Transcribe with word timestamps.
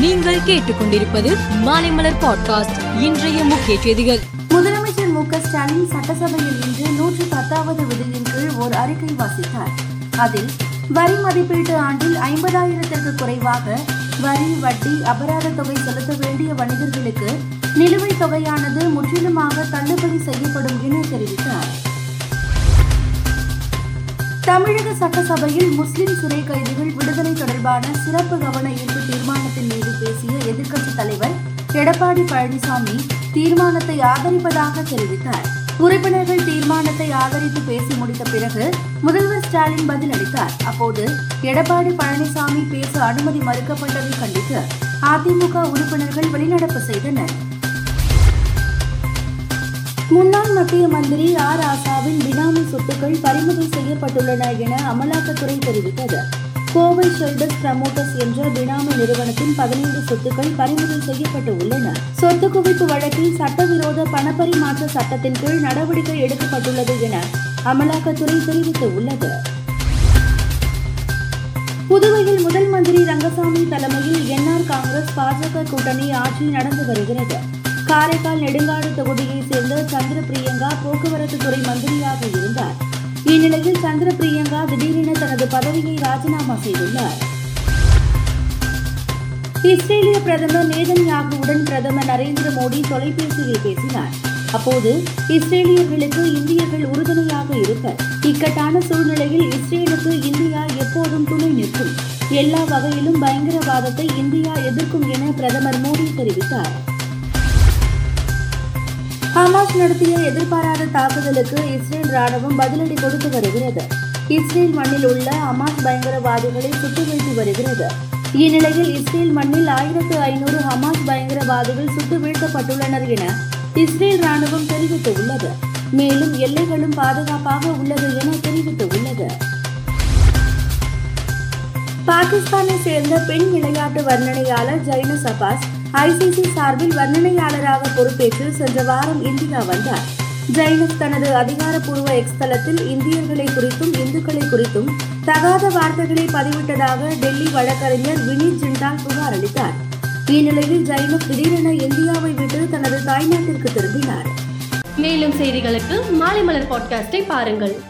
நீங்கள் 0.00 0.40
கேட்டுக்கொண்டிருப்பது 0.40 1.36
மாலைமலர் 1.64 2.14
பாட்காஸ்ட் 2.20 3.00
இன்றைய 3.00 3.44
முக்கிய 3.44 3.80
செய்திகள். 3.80 4.20
முதலமைச்சர் 4.48 5.12
மு 5.12 5.26
க 5.26 5.40
ஸ்டாலின் 5.40 5.88
சட்டசபையில் 5.90 6.60
இன்று 6.66 6.92
நூற்று 6.92 7.24
பத்தாவது 7.24 7.86
விதியின் 7.86 8.22
கீழ் 8.22 8.50
ஓர் 8.50 8.72
அறிக்கை 8.72 9.14
வாசித்தார். 9.18 9.72
அதில் 10.16 10.50
வரி 10.88 11.14
மதிப்பீட்டு 11.22 11.76
ஆண்டில் 11.76 12.14
ஐம்பதாயிரத்திற்கு 12.14 13.14
குறைவாக 13.18 13.78
வரி 14.20 14.54
வட்டி 14.60 15.02
அபராத 15.04 15.48
தொகை 15.48 15.76
செலுத்த 15.84 16.14
வேண்டிய 16.18 16.52
வணிகர்களுக்கு 16.52 17.36
நிலுவைத் 17.74 18.22
தொகையானது 18.22 18.92
முற்றிலுமாக 18.92 19.62
தள்ளுபடி 19.62 20.18
செய்யப்படும் 20.18 20.80
என 20.82 21.00
தெரிவித்தார். 21.12 21.86
தமிழக 24.40 24.94
சட்டசபையில் 24.94 25.70
முஸ்லிம் 25.70 26.16
சிறை 26.20 26.44
கைதிகள் 26.44 26.92
விடுதலை 26.92 27.32
தொடர்பான 27.32 27.86
சிறப்பு 28.04 28.38
கவன 28.38 28.70
ஈர்ப்பு 28.70 29.00
தீர்மானம் 29.10 29.47
எடப்பாடி 31.88 32.22
பழனிசாமி 32.30 32.94
தீர்மானத்தை 33.34 33.94
ஆதரிப்பதாக 34.08 34.82
தெரிவித்தார். 34.90 35.44
உறுப்பினர்கள் 35.84 36.42
தீர்மானத்தை 36.48 37.06
ஆதரித்து 37.20 37.60
பேசி 37.68 37.94
முடித்த 37.94 38.24
பிறகு 38.30 38.64
முதல்வர் 39.00 39.44
ஸ்டாலின் 39.46 39.86
பதிலளித்தார். 39.90 40.52
அப்போது 40.64 41.04
எடப்பாடி 41.50 41.92
பழனிசாமி 42.00 42.62
பேச 42.72 43.04
அனுமதி 43.04 43.38
மறுக்கப்பட்டதை 43.38 44.12
கண்டித்து 44.18 44.58
அதிமுக 45.12 45.62
உறுப்பினர்கள் 45.74 46.28
வெளிநடப்பு 46.34 46.82
செய்தனர். 46.90 47.32
முன்னாள் 50.08 50.52
மத்திய 50.52 50.88
மந்திரி 50.88 51.36
ஆர் 51.36 51.64
ஆசாவின் 51.70 52.20
பினாமி 52.26 52.64
சொத்துக்கள் 52.74 53.16
பறிமுதல் 53.22 53.74
செய்யப்பட்டுள்ளன 53.76 54.58
என 54.58 54.74
அமலாக்கத்துறை 54.92 55.58
தெரிவித்தது. 55.68 56.20
கோவை 56.72 57.06
ஷெல்டர் 57.18 57.54
பிரமோட்டர்ஸ் 57.62 58.16
என்ற 58.18 58.48
பினாமி 58.56 58.96
நிறுவனத்தின் 58.96 59.54
பதினைந்து 59.56 60.00
சொத்துக்கள் 60.08 60.56
பறிமுதல் 60.56 61.02
செய்யப்பட்டு 61.02 61.56
உள்ளன. 61.56 61.92
சொத்து 62.20 62.48
குவிப்பு 62.48 62.84
வழக்கில் 62.84 63.36
சட்டவிரோத 63.36 64.04
பணப்பரிமாற்ற 64.04 64.86
சட்டத்தின் 64.86 65.38
கீழ் 65.40 65.60
நடவடிக்கை 65.60 66.22
எடுக்கப்பட்டுள்ளது 66.22 67.00
என 67.00 67.22
அமலாக்கத்துறை 67.64 68.36
தெரிவித்துள்ளது. 68.48 69.30
புதுவையில் 71.88 72.40
முதல் 72.40 72.68
மந்திரி 72.68 73.04
ரங்கசாமி 73.04 73.68
தலைமையில் 73.68 74.28
என்ஆர் 74.36 74.66
காங்கிரஸ் 74.66 75.14
பாஜக 75.16 75.62
கூட்டணி 75.70 76.10
ஆட்சி 76.10 76.44
நடந்து 76.44 76.84
வருகிறது. 76.86 77.38
காரைக்கால் 77.86 78.40
நெடுங்காடு 78.40 78.88
தொகுதியைச் 78.98 79.48
சேர்ந்த 79.52 79.84
சந்திர 79.86 80.20
பிரியங்கா 80.20 80.70
போக்குவரத்து 80.84 81.36
துறை 81.36 81.58
மந்திரியாக 81.58 82.18
சந்திர 83.98 84.12
பிரியங்கா 84.18 84.58
திடீரென 84.70 85.12
தனது 85.20 85.44
பதவியை 85.52 85.94
ராஜினாமா 86.02 86.54
செய்துள்ளார். 86.64 87.16
இஸ்ரேலிய 89.70 90.18
பிரதமர் 90.26 90.68
நேதன் 90.72 91.02
யாகுவுடன் 91.08 91.64
பிரதமர் 91.68 92.06
நரேந்திர 92.10 92.50
மோடி 92.58 92.80
தொலைபேசியில் 92.90 93.62
பேசினார். 93.64 94.12
அப்போது 94.56 94.92
இஸ்ரேலியர்களுக்கு 95.36 96.22
இந்தியர்கள் 96.38 96.84
உறுதுணையாக 96.92 97.50
இருப்பர் 97.64 97.98
இக்கட்டான 98.30 98.82
சூழ்நிலையில் 98.88 99.46
இஸ்ரேலுக்கு 99.56 100.12
இந்தியா 100.30 100.62
எப்போதும் 100.84 101.26
துணை 101.30 101.50
நிற்கும். 101.58 101.92
எல்லா 102.42 102.62
வகையிலும் 102.74 103.20
பயங்கரவாதத்தை 103.24 104.06
இந்தியா 104.22 104.54
எதிர்க்கும் 104.70 105.08
என 105.16 105.32
பிரதமர் 105.40 105.82
மோடி 105.86 106.06
தெரிவித்தார். 106.20 106.72
ஹமாஸ் 109.38 109.74
நடத்திய 109.80 110.14
எதிர்பாராத 110.28 110.82
தாக்குதலுக்கு 110.94 111.58
இஸ்ரேல் 111.74 112.12
ராணுவம் 112.14 112.56
பதிலடி 112.60 112.96
கொடுத்து 113.00 113.28
வருகிறது. 113.34 113.82
இஸ்ரேல் 114.36 114.72
மண்ணில் 114.78 115.06
உள்ள 115.10 115.28
ஹமாஸ் 115.44 115.82
பயங்கரவாதிகளை 115.84 116.70
சுட்டு 116.80 117.02
வீழ்த்தி 117.08 117.32
வருகிறது. 117.34 117.86
இந்நிலையில் 118.44 118.90
இஸ்ரேல் 118.98 119.32
மண்ணில் 119.36 119.68
ஆயிரத்து 119.76 120.16
ஐநூறு 120.30 120.58
ஹமாஸ் 120.68 121.04
பயங்கரவாதிகள் 121.08 121.92
சுட்டு 121.96 122.18
வீழ்த்தப்பட்டுள்ளனர் 122.24 123.06
என 123.16 123.26
இஸ்ரேல் 123.84 124.22
ராணுவம் 124.26 124.68
தெரிவித்துள்ளது. 124.72 125.50
மேலும் 126.00 126.34
எல்லைகளும் 126.46 126.96
பாதுகாப்பாக 127.00 127.64
உள்ளது 127.80 128.08
என 128.22 128.34
தெரிவித்துள்ளது. 128.46 128.67
பாகிஸ்தானை 132.48 132.82
சேர்ந்த 132.82 133.18
பெண் 133.18 133.50
விளையாட்டு 133.50 134.00
வர்ணனையாளர் 134.00 134.82
ஜைன 134.88 135.10
சபாஸ் 135.24 135.64
ஐசிசி 135.92 136.52
சார்பில் 136.54 136.96
வர்ணனையாளராக 136.96 137.80
பொறுப்பேற்று 137.96 138.52
சென்ற 138.52 138.82
வாரம் 138.82 139.24
இந்தியா 139.24 139.58
வந்தார். 139.58 140.04
ஜைனஸ் 140.52 140.96
தனது 140.98 141.34
அதிகாரப்பூர்வ 141.34 142.14
எக்ஸ் 142.14 142.38
தளத்தில் 142.38 142.88
இந்தியர்களை 142.88 143.44
குறித்தும் 143.44 143.92
இந்துக்களை 144.04 144.42
குறித்தும் 144.52 144.88
தகாத 145.24 145.68
வார்த்தைகளை 145.68 146.24
பதிவிட்டதாக 146.24 147.18
டெல்லி 147.20 147.50
வழக்கறிஞர் 147.50 148.24
வினீத் 148.26 148.62
ஜிண்டால் 148.62 149.02
புகார் 149.08 149.32
அளித்தார். 149.32 149.76
இந்நிலையில் 150.26 150.86
ஜைனஸ் 150.86 151.28
திடீரென 151.28 151.72
இந்தியாவை 151.72 152.32
விட்டு 152.32 152.68
தனது 152.70 153.00
தாய்நாட்டிற்கு 153.04 153.72
திரும்பினார். 153.74 154.26
மேலும் 154.96 155.32
செய்திகளுக்கு 155.32 156.10
மாலை 156.10 156.42
மலர் 156.42 156.70
பாட்காஸ்டை 156.70 157.26
பாருங்கள். 157.26 157.80